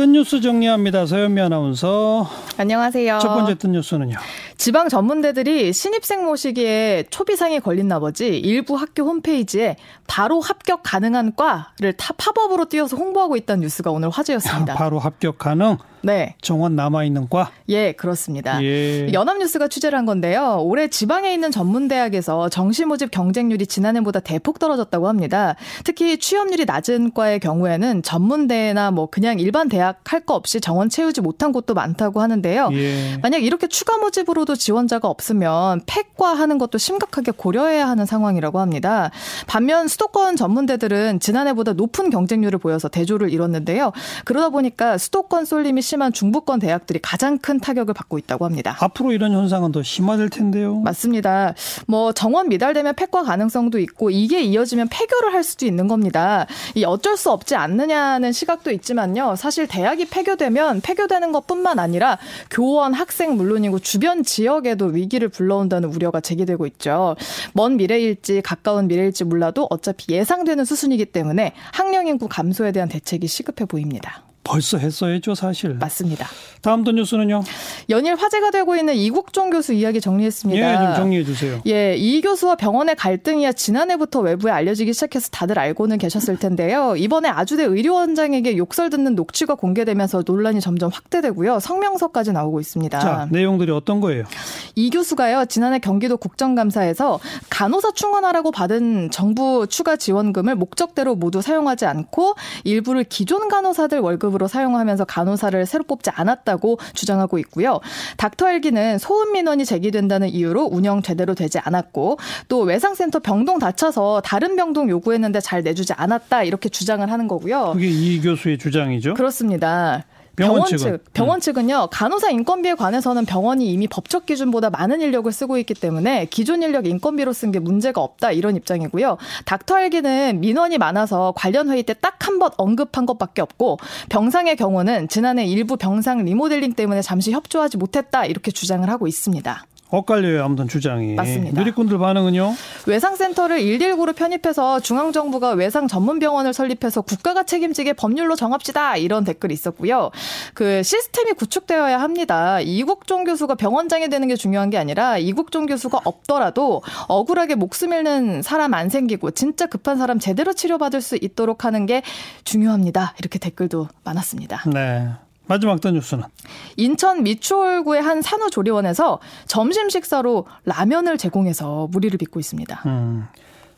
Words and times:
뜬 0.00 0.12
뉴스 0.12 0.40
정리합니다. 0.40 1.04
서현미 1.04 1.42
아나운서. 1.42 2.26
안녕하세요. 2.56 3.18
첫 3.20 3.34
번째 3.34 3.56
뜬 3.56 3.72
뉴스는요. 3.72 4.16
지방 4.56 4.88
전문대들이 4.88 5.74
신입생 5.74 6.24
모시기에 6.24 7.04
초비상이 7.10 7.60
걸린 7.60 7.86
나머지 7.86 8.38
일부 8.38 8.76
학교 8.76 9.02
홈페이지에 9.02 9.76
바로 10.06 10.40
합격 10.40 10.80
가능한 10.82 11.34
과를 11.36 11.92
타 11.98 12.14
팝업으로 12.14 12.64
띄워서 12.70 12.96
홍보하고 12.96 13.36
있다는 13.36 13.60
뉴스가 13.60 13.90
오늘 13.90 14.08
화제였습니다. 14.08 14.72
야, 14.72 14.76
바로 14.78 14.98
합격 14.98 15.36
가능. 15.36 15.76
네. 16.02 16.34
정원 16.40 16.76
남아 16.76 17.04
있는 17.04 17.28
과. 17.28 17.50
예, 17.68 17.92
그렇습니다. 17.92 18.62
예. 18.62 19.12
연합뉴스가 19.12 19.68
취재를 19.68 19.98
한 19.98 20.06
건데요. 20.06 20.60
올해 20.62 20.88
지방에 20.88 21.32
있는 21.32 21.50
전문 21.50 21.88
대학에서 21.88 22.48
정시 22.48 22.84
모집 22.84 23.10
경쟁률이 23.10 23.66
지난해보다 23.66 24.20
대폭 24.20 24.58
떨어졌다고 24.58 25.08
합니다. 25.08 25.56
특히 25.84 26.18
취업률이 26.18 26.64
낮은 26.64 27.12
과의 27.12 27.40
경우에는 27.40 28.02
전문대나 28.02 28.90
뭐 28.92 29.06
그냥 29.06 29.38
일반 29.40 29.68
대학 29.68 30.00
할 30.04 30.20
거 30.20 30.34
없이 30.34 30.60
정원 30.60 30.90
채우지 30.90 31.22
못한 31.22 31.50
곳도 31.50 31.72
많다고 31.72 32.20
하는데요. 32.20 32.68
예. 32.72 33.16
만약 33.22 33.42
이렇게 33.42 33.66
추가 33.68 33.96
모집으로도 33.96 34.54
지원자가 34.54 35.08
없으면 35.08 35.80
폐과 35.86 36.34
하는 36.34 36.58
것도 36.58 36.76
심각하게 36.76 37.32
고려해야 37.32 37.88
하는 37.88 38.04
상황이라고 38.04 38.60
합니다. 38.60 39.10
반면 39.46 39.88
수도권 39.88 40.36
전문대들은 40.36 41.20
지난해보다 41.20 41.72
높은 41.72 42.10
경쟁률을 42.10 42.58
보여서 42.58 42.88
대조를 42.88 43.30
이뤘는데요. 43.32 43.92
그러다 44.26 44.50
보니까 44.50 44.98
수도권 44.98 45.46
쏠림이 45.46 45.80
심한 45.90 46.12
중부권 46.12 46.60
대학들이 46.60 47.00
가장 47.02 47.36
큰 47.36 47.58
타격을 47.58 47.94
받고 47.94 48.16
있다고 48.16 48.44
합니다. 48.44 48.76
앞으로 48.78 49.10
이런 49.10 49.32
현상은 49.32 49.72
더 49.72 49.82
심화될 49.82 50.28
텐데요. 50.28 50.76
맞습니다. 50.82 51.54
뭐 51.88 52.12
정원 52.12 52.48
미달되면 52.48 52.94
폐과 52.94 53.24
가능성도 53.24 53.80
있고 53.80 54.10
이게 54.10 54.40
이어지면 54.40 54.86
폐교를 54.88 55.34
할 55.34 55.42
수도 55.42 55.66
있는 55.66 55.88
겁니다. 55.88 56.46
이 56.76 56.84
어쩔 56.84 57.16
수 57.16 57.32
없지 57.32 57.56
않느냐는 57.56 58.30
시각도 58.30 58.70
있지만요. 58.70 59.34
사실 59.34 59.66
대학이 59.66 60.04
폐교되면 60.04 60.80
폐교되는 60.80 61.32
것뿐만 61.32 61.80
아니라 61.80 62.18
교원, 62.52 62.94
학생 62.94 63.36
물론이고 63.36 63.80
주변 63.80 64.22
지역에도 64.22 64.86
위기를 64.86 65.28
불러온다는 65.28 65.88
우려가 65.88 66.20
제기되고 66.20 66.66
있죠. 66.66 67.16
먼 67.52 67.76
미래일지 67.76 68.42
가까운 68.42 68.86
미래일지 68.86 69.24
몰라도 69.24 69.66
어차피 69.70 70.14
예상되는 70.14 70.64
수순이기 70.64 71.06
때문에 71.06 71.52
학령 71.72 72.06
인구 72.06 72.28
감소에 72.28 72.70
대한 72.70 72.88
대책이 72.88 73.26
시급해 73.26 73.64
보입니다. 73.64 74.29
벌써 74.42 74.78
했어야죠, 74.78 75.34
사실. 75.34 75.74
맞습니다. 75.74 76.26
다음 76.62 76.84
또 76.84 76.92
뉴스는요. 76.92 77.42
연일 77.88 78.16
화제가 78.16 78.50
되고 78.50 78.76
있는 78.76 78.94
이국종 78.94 79.50
교수 79.50 79.72
이야기 79.72 80.00
정리했습니다. 80.00 80.72
예, 80.72 80.86
좀 80.86 80.94
정리해 80.94 81.24
주세요. 81.24 81.60
예, 81.66 81.94
이 81.96 82.20
교수와 82.20 82.56
병원의 82.56 82.96
갈등이야 82.96 83.52
지난해부터 83.52 84.20
외부에 84.20 84.50
알려지기 84.50 84.92
시작해서 84.92 85.28
다들 85.30 85.58
알고는 85.58 85.98
계셨을 85.98 86.38
텐데요. 86.38 86.96
이번에 86.96 87.28
아주대 87.28 87.64
의료원장에게 87.64 88.56
욕설 88.56 88.90
듣는 88.90 89.14
녹취가 89.14 89.54
공개되면서 89.54 90.22
논란이 90.26 90.60
점점 90.60 90.90
확대되고요. 90.92 91.60
성명서까지 91.60 92.32
나오고 92.32 92.60
있습니다. 92.60 92.98
자, 92.98 93.28
내용들이 93.30 93.70
어떤 93.70 94.00
거예요? 94.00 94.24
이 94.74 94.90
교수가요, 94.90 95.46
지난해 95.46 95.78
경기도 95.78 96.16
국정감사에서 96.16 97.20
간호사 97.48 97.92
충원하라고 97.92 98.50
받은 98.50 99.10
정부 99.10 99.66
추가 99.68 99.96
지원금을 99.96 100.56
목적대로 100.56 101.14
모두 101.14 101.40
사용하지 101.40 101.86
않고 101.86 102.34
일부를 102.64 103.04
기존 103.04 103.48
간호사들 103.48 104.00
월급 104.00 104.29
으로 104.34 104.48
사용하면서 104.48 105.04
간호사를 105.04 105.66
새로 105.66 105.84
뽑지 105.84 106.10
않았다고 106.10 106.78
주장하고 106.94 107.38
있고요. 107.38 107.80
닥터 108.16 108.46
헬기는 108.46 108.98
소음 108.98 109.32
민원이 109.32 109.64
제기된다는 109.64 110.28
이유로 110.28 110.68
운영 110.70 111.02
제대로 111.02 111.34
되지 111.34 111.58
않았고 111.58 112.18
또 112.48 112.60
외상센터 112.60 113.20
병동 113.20 113.58
다쳐서 113.58 114.22
다른 114.24 114.56
병동 114.56 114.88
요구했는데 114.90 115.40
잘 115.40 115.62
내주지 115.62 115.92
않았다 115.92 116.44
이렇게 116.44 116.68
주장을 116.68 117.10
하는 117.10 117.28
거고요. 117.28 117.72
그게 117.72 117.88
이 117.88 118.20
교수의 118.20 118.58
주장이죠. 118.58 119.14
그렇습니다. 119.14 120.04
병원 120.46 120.64
측은? 120.66 120.78
측, 120.78 121.12
병원 121.12 121.40
측은요, 121.40 121.88
간호사 121.90 122.30
인건비에 122.30 122.74
관해서는 122.74 123.24
병원이 123.26 123.70
이미 123.72 123.86
법적 123.86 124.26
기준보다 124.26 124.70
많은 124.70 125.00
인력을 125.00 125.30
쓰고 125.30 125.58
있기 125.58 125.74
때문에 125.74 126.26
기존 126.26 126.62
인력 126.62 126.86
인건비로 126.86 127.32
쓴 127.32 127.52
게 127.52 127.58
문제가 127.58 128.00
없다 128.00 128.32
이런 128.32 128.56
입장이고요. 128.56 129.16
닥터 129.44 129.74
알기는 129.76 130.40
민원이 130.40 130.78
많아서 130.78 131.32
관련 131.36 131.68
회의 131.70 131.82
때 131.82 131.94
딱 131.94 132.18
한 132.20 132.38
번 132.38 132.50
언급한 132.56 133.06
것밖에 133.06 133.42
없고 133.42 133.78
병상의 134.08 134.56
경우는 134.56 135.08
지난해 135.08 135.44
일부 135.46 135.76
병상 135.76 136.24
리모델링 136.24 136.74
때문에 136.74 137.02
잠시 137.02 137.32
협조하지 137.32 137.76
못했다 137.76 138.24
이렇게 138.24 138.50
주장을 138.50 138.88
하고 138.88 139.06
있습니다. 139.06 139.64
엇갈려요, 139.90 140.44
아무튼 140.44 140.68
주장이. 140.68 141.14
맞습니다. 141.14 141.60
누리꾼들 141.60 141.98
반응은요? 141.98 142.54
외상센터를 142.86 143.60
119로 143.60 144.14
편입해서 144.14 144.80
중앙정부가 144.80 145.50
외상 145.50 145.88
전문병원을 145.88 146.52
설립해서 146.52 147.02
국가가 147.02 147.42
책임지게 147.42 147.94
법률로 147.94 148.36
정합시다 148.36 148.96
이런 148.96 149.24
댓글이 149.24 149.52
있었고요. 149.52 150.10
그 150.54 150.82
시스템이 150.82 151.32
구축되어야 151.32 152.00
합니다. 152.00 152.60
이국종 152.60 153.24
교수가 153.24 153.56
병원장이 153.56 154.08
되는 154.08 154.28
게 154.28 154.36
중요한 154.36 154.70
게 154.70 154.78
아니라 154.78 155.18
이국종 155.18 155.66
교수가 155.66 156.00
없더라도 156.04 156.82
억울하게 157.08 157.56
목숨 157.56 157.92
잃는 157.92 158.42
사람 158.42 158.74
안 158.74 158.88
생기고 158.88 159.32
진짜 159.32 159.66
급한 159.66 159.98
사람 159.98 160.18
제대로 160.18 160.52
치료받을 160.52 161.00
수 161.00 161.16
있도록 161.20 161.64
하는 161.64 161.86
게 161.86 162.02
중요합니다. 162.44 163.14
이렇게 163.18 163.38
댓글도 163.38 163.88
많았습니다. 164.04 164.62
네. 164.72 165.08
마지막 165.50 165.80
또 165.80 165.90
뉴스는 165.90 166.22
인천 166.76 167.24
미추홀구의 167.24 168.00
한 168.00 168.22
산후조리원에서 168.22 169.18
점심 169.48 169.90
식사로 169.90 170.46
라면을 170.64 171.18
제공해서 171.18 171.88
무리를 171.90 172.16
빚고 172.18 172.38
있습니다. 172.38 172.82
음, 172.86 173.26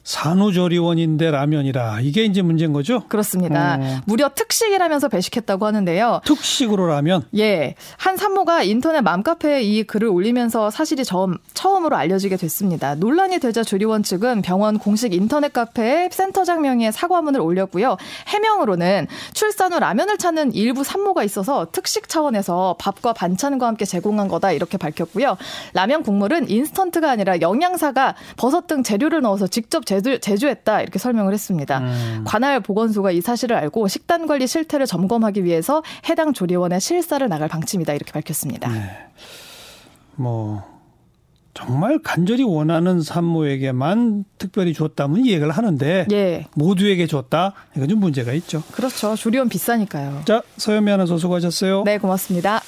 산후조리원인데 0.05 1.31
라면이라 1.31 2.01
이게 2.01 2.25
이제 2.25 2.43
문제인 2.43 2.73
거죠? 2.73 3.05
그렇습니다. 3.09 3.79
어. 3.81 4.01
무려 4.05 4.29
특식이라면서 4.35 5.09
배식했다고 5.09 5.67
하는데요. 5.67 6.21
특식으로 6.25 6.87
라면. 6.87 7.25
예. 7.39 7.75
한 7.97 8.17
산모가 8.17 8.65
인터넷 8.65 9.01
맘카페에 9.01 9.63
이 9.63 9.85
글을 9.85 10.09
올리면서 10.09 10.71
사실이 10.71 11.05
처음, 11.05 11.39
처음으로 11.55 11.97
알려지게 11.97 12.37
됐습니다. 12.37 12.95
논란이 12.95 13.39
되자 13.39 13.63
조리원 13.63 14.03
측은 14.03 14.43
병원 14.43 14.79
공식 14.79 15.15
인터넷 15.15 15.53
카페에 15.53 16.09
센터장 16.11 16.63
명의의 16.63 16.93
사과문을 16.93 17.41
올렸고요. 17.41 17.97
해명으로는 18.29 19.07
출산 19.35 19.73
후 19.73 19.79
라면을 19.79 20.19
찾는 20.19 20.55
일부 20.55 20.83
산모가 20.85 21.23
있어서 21.25 21.69
특식 21.71 22.09
차원에서 22.09 22.77
밥과 22.79 23.13
반찬과 23.13 23.67
함께 23.67 23.85
제공한 23.85 24.29
거다 24.29 24.53
이렇게 24.53 24.79
밝혔고요. 24.79 25.37
라면 25.75 26.03
국물은 26.03 26.51
인스턴트가 26.51 27.11
아니라 27.11 27.41
영양사가 27.41 28.17
버섯 28.37 28.67
등 28.67 28.83
재료를 28.83 29.21
넣어서 29.23 29.47
직접 29.47 29.87
제조, 29.93 30.19
제조했다 30.19 30.81
이렇게 30.81 30.99
설명을 30.99 31.35
했습니다. 31.35 31.79
음. 31.79 32.25
관할 32.25 32.61
보건소가 32.61 33.11
이 33.11 33.21
사실을 33.21 33.57
알고 33.57 33.89
식단 33.89 34.27
관리 34.27 34.47
실태를 34.47 34.87
점검하기 34.87 35.45
위해서 35.45 35.83
해당 36.09 36.33
조리원에 36.33 36.79
실사를 36.79 37.27
나갈 37.29 37.49
방침이다 37.49 37.93
이렇게 37.93 38.13
밝혔습니다. 38.13 38.69
네. 38.71 38.91
뭐 40.17 40.63
정말 41.53 41.99
간절히 41.99 42.43
원하는 42.43 43.03
산모에게만 43.03 44.25
특별히 44.39 44.73
줬다면 44.73 45.27
이해를 45.27 45.51
하는데 45.51 46.07
예, 46.11 46.47
모두에게 46.55 47.07
줬다 47.07 47.53
이건 47.77 47.89
좀 47.91 48.01
문제가 48.01 48.33
있죠. 48.33 48.63
그렇죠. 48.73 49.15
조리원 49.15 49.51
비싸니까요. 49.51 50.23
자 50.25 50.43
서현미 50.57 50.91
아나운서 50.91 51.19
수고하셨어요. 51.19 51.83
네, 51.85 51.99
고맙습니다. 51.99 52.63